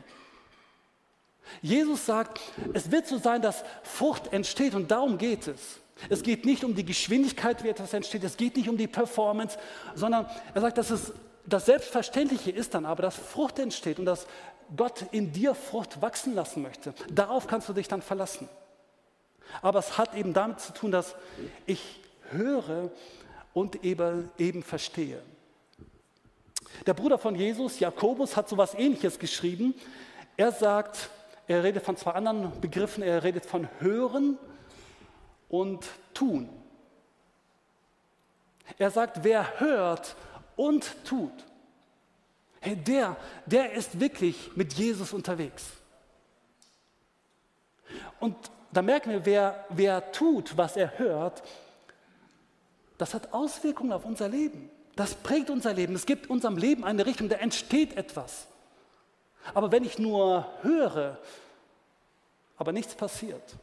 Jesus 1.61 2.05
sagt, 2.05 2.39
es 2.73 2.91
wird 2.91 3.07
so 3.07 3.17
sein, 3.17 3.41
dass 3.41 3.63
Frucht 3.83 4.31
entsteht 4.33 4.75
und 4.75 4.89
darum 4.91 5.17
geht 5.17 5.47
es. 5.47 5.79
Es 6.07 6.23
geht 6.23 6.45
nicht 6.45 6.63
um 6.63 6.75
die 6.75 6.85
Geschwindigkeit, 6.85 7.63
wie 7.63 7.69
etwas 7.69 7.93
entsteht, 7.93 8.23
es 8.23 8.37
geht 8.37 8.55
nicht 8.55 8.69
um 8.69 8.77
die 8.77 8.87
Performance, 8.87 9.57
sondern 9.95 10.27
er 10.53 10.61
sagt, 10.61 10.77
dass 10.77 10.91
es 10.91 11.11
das 11.45 11.65
Selbstverständliche 11.65 12.51
ist 12.51 12.73
dann 12.73 12.85
aber, 12.85 13.01
dass 13.01 13.15
Frucht 13.15 13.59
entsteht 13.59 13.99
und 13.99 14.05
dass 14.05 14.27
Gott 14.75 15.05
in 15.11 15.31
dir 15.31 15.55
Frucht 15.55 16.01
wachsen 16.01 16.35
lassen 16.35 16.61
möchte. 16.61 16.93
Darauf 17.11 17.47
kannst 17.47 17.67
du 17.69 17.73
dich 17.73 17.87
dann 17.87 18.01
verlassen. 18.01 18.47
Aber 19.61 19.79
es 19.79 19.97
hat 19.97 20.15
eben 20.15 20.33
damit 20.33 20.59
zu 20.59 20.73
tun, 20.73 20.91
dass 20.91 21.15
ich 21.65 21.99
höre 22.29 22.91
und 23.53 23.83
eben, 23.83 24.29
eben 24.37 24.61
verstehe. 24.61 25.21
Der 26.85 26.93
Bruder 26.93 27.17
von 27.17 27.35
Jesus, 27.35 27.79
Jakobus, 27.79 28.37
hat 28.37 28.47
so 28.47 28.55
etwas 28.55 28.75
Ähnliches 28.75 29.17
geschrieben. 29.17 29.73
Er 30.37 30.51
sagt, 30.51 31.09
er 31.49 31.63
redet 31.63 31.83
von 31.83 31.97
zwei 31.97 32.11
anderen 32.11 32.61
Begriffen. 32.61 33.01
Er 33.01 33.23
redet 33.23 33.43
von 33.43 33.67
Hören 33.79 34.37
und 35.49 35.89
Tun. 36.13 36.47
Er 38.77 38.91
sagt, 38.91 39.23
wer 39.23 39.59
hört 39.59 40.15
und 40.55 41.03
tut, 41.05 41.33
der, 42.63 43.17
der 43.47 43.73
ist 43.73 43.99
wirklich 43.99 44.51
mit 44.55 44.73
Jesus 44.73 45.11
unterwegs. 45.11 45.65
Und 48.19 48.35
da 48.71 48.83
merken 48.83 49.09
wir, 49.09 49.25
wer, 49.25 49.65
wer 49.69 50.11
tut, 50.11 50.55
was 50.55 50.77
er 50.77 50.99
hört, 50.99 51.41
das 52.99 53.15
hat 53.15 53.33
Auswirkungen 53.33 53.93
auf 53.93 54.05
unser 54.05 54.29
Leben. 54.29 54.69
Das 54.95 55.15
prägt 55.15 55.49
unser 55.49 55.73
Leben. 55.73 55.95
Es 55.95 56.05
gibt 56.05 56.29
unserem 56.29 56.57
Leben 56.57 56.83
eine 56.83 57.07
Richtung, 57.07 57.27
da 57.27 57.37
entsteht 57.37 57.97
etwas. 57.97 58.45
Aber 59.53 59.71
wenn 59.71 59.83
ich 59.83 59.99
nur 59.99 60.47
höre, 60.61 61.17
aber 62.57 62.71
nichts 62.71 62.95
passiert, 62.95 63.55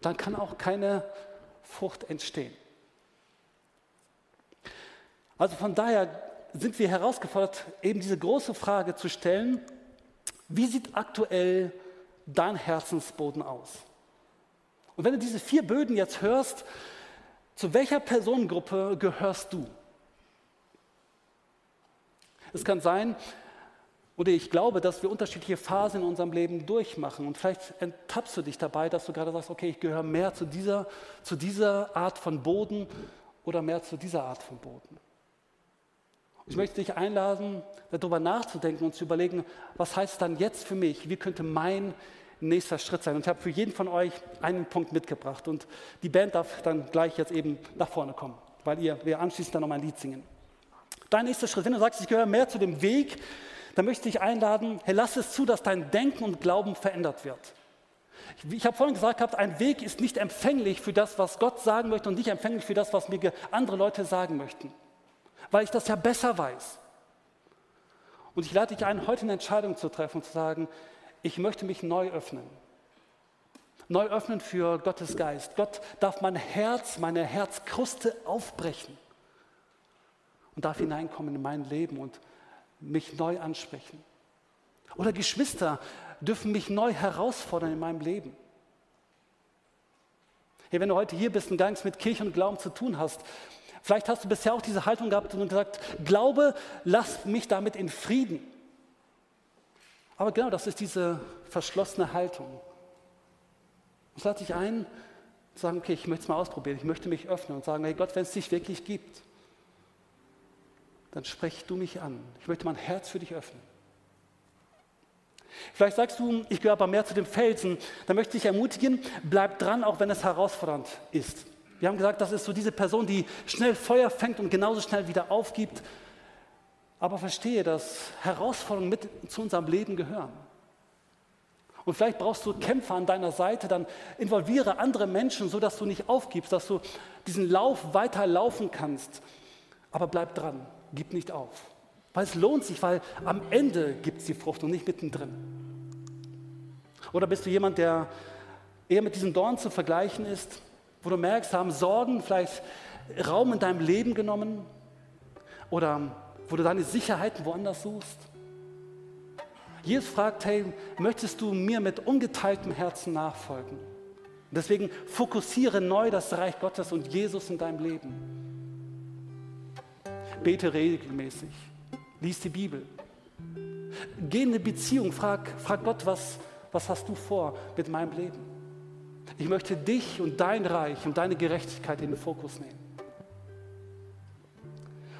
dann 0.00 0.16
kann 0.16 0.34
auch 0.34 0.58
keine 0.58 1.04
Frucht 1.62 2.04
entstehen. 2.04 2.54
Also 5.36 5.54
von 5.56 5.74
daher 5.74 6.22
sind 6.52 6.78
wir 6.78 6.88
herausgefordert, 6.88 7.64
eben 7.82 8.00
diese 8.00 8.18
große 8.18 8.54
Frage 8.54 8.96
zu 8.96 9.08
stellen, 9.08 9.60
wie 10.48 10.66
sieht 10.66 10.96
aktuell 10.96 11.72
dein 12.26 12.56
Herzensboden 12.56 13.42
aus? 13.42 13.70
Und 14.96 15.04
wenn 15.04 15.12
du 15.12 15.18
diese 15.18 15.38
vier 15.38 15.62
Böden 15.62 15.96
jetzt 15.96 16.22
hörst, 16.22 16.64
zu 17.54 17.74
welcher 17.74 18.00
Personengruppe 18.00 18.96
gehörst 18.98 19.52
du? 19.52 19.66
Es 22.52 22.64
kann 22.64 22.80
sein, 22.80 23.14
oder 24.18 24.32
ich 24.32 24.50
glaube, 24.50 24.80
dass 24.80 25.00
wir 25.00 25.10
unterschiedliche 25.10 25.56
Phasen 25.56 26.02
in 26.02 26.06
unserem 26.08 26.32
Leben 26.32 26.66
durchmachen. 26.66 27.24
Und 27.24 27.38
vielleicht 27.38 27.72
enttappst 27.78 28.36
du 28.36 28.42
dich 28.42 28.58
dabei, 28.58 28.88
dass 28.88 29.06
du 29.06 29.12
gerade 29.12 29.30
sagst, 29.30 29.48
okay, 29.48 29.68
ich 29.68 29.78
gehöre 29.78 30.02
mehr 30.02 30.34
zu 30.34 30.44
dieser, 30.44 30.88
zu 31.22 31.36
dieser 31.36 31.96
Art 31.96 32.18
von 32.18 32.42
Boden 32.42 32.88
oder 33.44 33.62
mehr 33.62 33.80
zu 33.80 33.96
dieser 33.96 34.24
Art 34.24 34.42
von 34.42 34.58
Boden. 34.58 34.98
Ich 36.46 36.56
möchte 36.56 36.76
dich 36.80 36.96
einladen, 36.96 37.62
darüber 37.92 38.18
nachzudenken 38.18 38.86
und 38.86 38.94
zu 38.96 39.04
überlegen, 39.04 39.44
was 39.76 39.94
heißt 39.94 40.20
dann 40.20 40.36
jetzt 40.36 40.66
für 40.66 40.74
mich? 40.74 41.08
Wie 41.08 41.16
könnte 41.16 41.44
mein 41.44 41.94
nächster 42.40 42.78
Schritt 42.78 43.04
sein? 43.04 43.14
Und 43.14 43.20
ich 43.20 43.28
habe 43.28 43.40
für 43.40 43.50
jeden 43.50 43.72
von 43.72 43.86
euch 43.86 44.12
einen 44.40 44.64
Punkt 44.64 44.92
mitgebracht. 44.92 45.46
Und 45.46 45.68
die 46.02 46.08
Band 46.08 46.34
darf 46.34 46.62
dann 46.62 46.90
gleich 46.90 47.18
jetzt 47.18 47.30
eben 47.30 47.56
nach 47.76 47.88
vorne 47.88 48.14
kommen, 48.14 48.34
weil 48.64 48.82
ihr, 48.82 48.98
wir 49.04 49.20
anschließend 49.20 49.54
dann 49.54 49.62
noch 49.62 49.70
ein 49.70 49.80
Lied 49.82 49.96
singen. 49.96 50.24
Dein 51.08 51.26
nächster 51.26 51.46
Schritt, 51.46 51.66
wenn 51.66 51.74
du 51.74 51.78
sagst, 51.78 52.00
ich 52.00 52.08
gehöre 52.08 52.26
mehr 52.26 52.48
zu 52.48 52.58
dem 52.58 52.82
Weg, 52.82 53.18
dann 53.78 53.86
möchte 53.86 54.08
ich 54.08 54.20
einladen, 54.20 54.80
hey, 54.82 54.92
lass 54.92 55.16
es 55.16 55.30
zu, 55.30 55.46
dass 55.46 55.62
dein 55.62 55.92
Denken 55.92 56.24
und 56.24 56.40
Glauben 56.40 56.74
verändert 56.74 57.24
wird. 57.24 57.38
Ich, 58.36 58.52
ich 58.52 58.66
habe 58.66 58.76
vorhin 58.76 58.94
gesagt 58.94 59.18
gehabt, 59.18 59.36
ein 59.36 59.60
Weg 59.60 59.82
ist 59.82 60.00
nicht 60.00 60.16
empfänglich 60.16 60.80
für 60.80 60.92
das, 60.92 61.16
was 61.16 61.38
Gott 61.38 61.60
sagen 61.60 61.88
möchte 61.88 62.08
und 62.08 62.16
nicht 62.16 62.26
empfänglich 62.26 62.64
für 62.64 62.74
das, 62.74 62.92
was 62.92 63.08
mir 63.08 63.32
andere 63.52 63.76
Leute 63.76 64.04
sagen 64.04 64.36
möchten, 64.36 64.74
weil 65.52 65.62
ich 65.62 65.70
das 65.70 65.86
ja 65.86 65.94
besser 65.94 66.36
weiß. 66.36 66.80
Und 68.34 68.46
ich 68.46 68.52
lade 68.52 68.74
dich 68.74 68.84
ein, 68.84 69.06
heute 69.06 69.22
eine 69.22 69.34
Entscheidung 69.34 69.76
zu 69.76 69.88
treffen 69.88 70.16
und 70.16 70.24
zu 70.24 70.32
sagen, 70.32 70.66
ich 71.22 71.38
möchte 71.38 71.64
mich 71.64 71.84
neu 71.84 72.10
öffnen. 72.10 72.50
Neu 73.86 74.08
öffnen 74.08 74.40
für 74.40 74.80
Gottes 74.80 75.16
Geist. 75.16 75.54
Gott 75.54 75.80
darf 76.00 76.20
mein 76.20 76.34
Herz, 76.34 76.98
meine 76.98 77.22
Herzkruste 77.22 78.16
aufbrechen 78.24 78.98
und 80.56 80.64
darf 80.64 80.78
hineinkommen 80.78 81.36
in 81.36 81.42
mein 81.42 81.62
Leben 81.68 81.98
und 81.98 82.18
mich 82.80 83.16
neu 83.18 83.40
ansprechen. 83.40 84.02
Oder 84.96 85.12
Geschwister 85.12 85.80
dürfen 86.20 86.52
mich 86.52 86.70
neu 86.70 86.92
herausfordern 86.92 87.72
in 87.72 87.78
meinem 87.78 88.00
Leben. 88.00 88.36
Hey, 90.70 90.80
wenn 90.80 90.88
du 90.88 90.94
heute 90.94 91.16
hier 91.16 91.30
bist 91.30 91.50
und 91.50 91.56
gar 91.56 91.70
nichts 91.70 91.84
mit 91.84 91.98
Kirche 91.98 92.24
und 92.24 92.34
Glauben 92.34 92.58
zu 92.58 92.68
tun 92.70 92.98
hast, 92.98 93.20
vielleicht 93.82 94.08
hast 94.08 94.24
du 94.24 94.28
bisher 94.28 94.52
auch 94.52 94.60
diese 94.60 94.86
Haltung 94.86 95.08
gehabt 95.10 95.32
und 95.34 95.48
gesagt, 95.48 95.80
Glaube, 96.04 96.54
lass 96.84 97.24
mich 97.24 97.48
damit 97.48 97.76
in 97.76 97.88
Frieden. 97.88 98.40
Aber 100.16 100.32
genau, 100.32 100.50
das 100.50 100.66
ist 100.66 100.80
diese 100.80 101.20
verschlossene 101.48 102.12
Haltung. 102.12 102.60
Ich 104.16 104.24
lade 104.24 104.40
dich 104.40 104.54
ein, 104.54 104.84
zu 105.54 105.62
sagen, 105.62 105.78
okay, 105.78 105.92
ich 105.92 106.06
möchte 106.06 106.24
es 106.24 106.28
mal 106.28 106.36
ausprobieren, 106.36 106.76
ich 106.76 106.84
möchte 106.84 107.08
mich 107.08 107.28
öffnen 107.28 107.56
und 107.56 107.64
sagen, 107.64 107.84
hey 107.84 107.94
Gott, 107.94 108.14
wenn 108.16 108.22
es 108.22 108.32
dich 108.32 108.50
wirklich 108.50 108.84
gibt, 108.84 109.22
dann 111.10 111.24
sprech 111.24 111.64
du 111.66 111.76
mich 111.76 112.00
an. 112.00 112.20
Ich 112.40 112.48
möchte 112.48 112.64
mein 112.64 112.76
Herz 112.76 113.08
für 113.08 113.18
dich 113.18 113.34
öffnen. 113.34 113.60
Vielleicht 115.72 115.96
sagst 115.96 116.18
du, 116.18 116.44
ich 116.48 116.60
gehöre 116.60 116.74
aber 116.74 116.86
mehr 116.86 117.04
zu 117.04 117.14
dem 117.14 117.26
Felsen. 117.26 117.78
Dann 118.06 118.16
möchte 118.16 118.36
ich 118.36 118.44
ermutigen, 118.44 119.00
bleib 119.22 119.58
dran, 119.58 119.84
auch 119.84 119.98
wenn 120.00 120.10
es 120.10 120.22
herausfordernd 120.22 120.86
ist. 121.10 121.46
Wir 121.80 121.88
haben 121.88 121.96
gesagt, 121.96 122.20
das 122.20 122.32
ist 122.32 122.44
so 122.44 122.52
diese 122.52 122.72
Person, 122.72 123.06
die 123.06 123.24
schnell 123.46 123.74
Feuer 123.74 124.10
fängt 124.10 124.40
und 124.40 124.50
genauso 124.50 124.80
schnell 124.80 125.08
wieder 125.08 125.30
aufgibt. 125.30 125.82
Aber 127.00 127.18
verstehe, 127.18 127.62
dass 127.62 128.10
Herausforderungen 128.22 128.90
mit 128.90 129.08
zu 129.30 129.42
unserem 129.42 129.66
Leben 129.66 129.96
gehören. 129.96 130.32
Und 131.84 131.94
vielleicht 131.94 132.18
brauchst 132.18 132.44
du 132.44 132.52
Kämpfer 132.52 132.96
an 132.96 133.06
deiner 133.06 133.32
Seite, 133.32 133.66
dann 133.66 133.86
involviere 134.18 134.78
andere 134.78 135.06
Menschen, 135.06 135.48
sodass 135.48 135.78
du 135.78 135.86
nicht 135.86 136.08
aufgibst, 136.08 136.52
dass 136.52 136.66
du 136.66 136.80
diesen 137.26 137.48
Lauf 137.48 137.94
weiter 137.94 138.26
laufen 138.26 138.70
kannst. 138.70 139.22
Aber 139.90 140.06
bleib 140.06 140.34
dran, 140.34 140.66
gib 140.92 141.12
nicht 141.12 141.30
auf. 141.30 141.70
Weil 142.14 142.24
es 142.24 142.34
lohnt 142.34 142.64
sich, 142.64 142.82
weil 142.82 143.00
am 143.24 143.42
Ende 143.50 143.94
gibt 143.94 144.18
es 144.18 144.26
die 144.26 144.34
Frucht 144.34 144.64
und 144.64 144.70
nicht 144.70 144.86
mittendrin. 144.86 145.32
Oder 147.12 147.26
bist 147.26 147.46
du 147.46 147.50
jemand, 147.50 147.78
der 147.78 148.08
eher 148.88 149.02
mit 149.02 149.14
diesem 149.14 149.32
Dorn 149.32 149.58
zu 149.58 149.70
vergleichen 149.70 150.26
ist, 150.26 150.60
wo 151.02 151.10
du 151.10 151.16
merkst, 151.16 151.52
haben 151.52 151.70
Sorgen 151.70 152.22
vielleicht 152.22 152.62
Raum 153.26 153.52
in 153.52 153.58
deinem 153.58 153.80
Leben 153.80 154.14
genommen 154.14 154.64
oder 155.70 156.14
wo 156.48 156.56
du 156.56 156.62
deine 156.62 156.82
Sicherheiten 156.82 157.44
woanders 157.44 157.82
suchst? 157.82 158.18
Jesus 159.82 160.08
fragt, 160.08 160.44
hey, 160.44 160.64
möchtest 160.98 161.40
du 161.40 161.52
mir 161.52 161.80
mit 161.80 162.00
ungeteiltem 162.00 162.72
Herzen 162.72 163.12
nachfolgen? 163.12 163.78
Deswegen 164.50 164.90
fokussiere 165.06 165.80
neu 165.80 166.10
das 166.10 166.36
Reich 166.36 166.58
Gottes 166.58 166.92
und 166.92 167.12
Jesus 167.12 167.50
in 167.50 167.58
deinem 167.58 167.82
Leben. 167.82 168.37
Bete 170.42 170.72
regelmäßig. 170.72 171.50
Lies 172.20 172.40
die 172.40 172.48
Bibel. 172.48 172.82
Geh 174.28 174.42
in 174.42 174.48
eine 174.48 174.60
Beziehung, 174.60 175.12
frag, 175.12 175.48
frag 175.58 175.84
Gott, 175.84 176.04
was, 176.04 176.38
was 176.72 176.88
hast 176.88 177.08
du 177.08 177.14
vor 177.14 177.56
mit 177.76 177.88
meinem 177.88 178.12
Leben? 178.16 178.38
Ich 179.38 179.48
möchte 179.48 179.76
dich 179.76 180.20
und 180.20 180.40
dein 180.40 180.66
Reich 180.66 181.06
und 181.06 181.16
deine 181.16 181.36
Gerechtigkeit 181.36 182.00
in 182.00 182.10
den 182.10 182.16
Fokus 182.16 182.58
nehmen. 182.58 182.78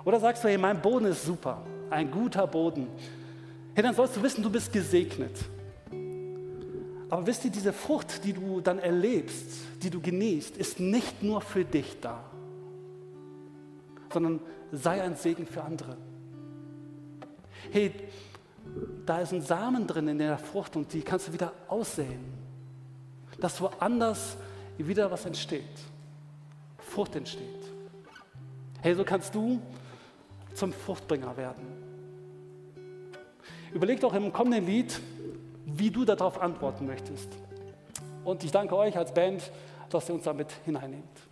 Oder 0.05 0.21
sagst 0.21 0.43
du, 0.43 0.49
hey, 0.49 0.59
mein 0.59 0.81
Boden 0.81 1.07
ist 1.07 1.25
super, 1.25 1.63
ein 1.91 2.11
guter 2.11 2.47
Boden. 2.47 2.89
Hey, 3.75 3.83
dann 3.83 3.95
sollst 3.95 4.17
du 4.17 4.23
wissen, 4.23 4.43
du 4.43 4.51
bist 4.51 4.73
gesegnet. 4.73 5.37
Aber 7.11 7.27
wisst 7.27 7.45
ihr, 7.45 7.51
diese 7.51 7.73
Frucht, 7.73 8.25
die 8.25 8.33
du 8.33 8.61
dann 8.61 8.79
erlebst, 8.79 9.47
die 9.83 9.91
du 9.91 10.01
genießt, 10.01 10.57
ist 10.57 10.81
nicht 10.81 11.23
nur 11.23 11.41
für 11.41 11.65
dich 11.65 12.01
da, 12.01 12.25
sondern 14.13 14.41
sei 14.73 15.03
ein 15.03 15.17
Segen 15.17 15.47
für 15.47 15.63
andere 15.63 15.97
hey, 17.71 17.93
da 19.07 19.21
ist 19.21 19.33
ein 19.33 19.43
Samen 19.43 19.87
drin 19.87 20.09
in 20.09 20.19
der 20.19 20.39
Frucht 20.39 20.77
und 20.77 20.93
die 20.93 21.03
kannst 21.03 21.29
du 21.29 21.33
wieder 21.33 21.53
aussehen. 21.69 22.37
Dass 23.41 23.61
woanders 23.61 24.37
wieder 24.77 25.11
was 25.11 25.25
entsteht. 25.25 25.63
Frucht 26.79 27.17
entsteht. 27.17 27.45
Hey, 28.81 28.95
so 28.95 29.05
kannst 29.05 29.35
du 29.35 29.61
zum 30.55 30.73
Fruchtbringer 30.73 31.37
werden. 31.37 31.65
Überleg 33.73 34.01
doch 34.01 34.15
im 34.15 34.33
kommenden 34.33 34.67
Lied, 34.67 35.01
wie 35.67 35.91
du 35.91 36.05
darauf 36.05 36.41
antworten 36.41 36.87
möchtest. 36.87 37.29
Und 38.25 38.43
ich 38.43 38.51
danke 38.51 38.77
euch 38.77 38.97
als 38.97 39.13
Band, 39.13 39.51
dass 39.91 40.09
ihr 40.09 40.15
uns 40.15 40.25
damit 40.25 40.51
hineinnehmt. 40.65 41.28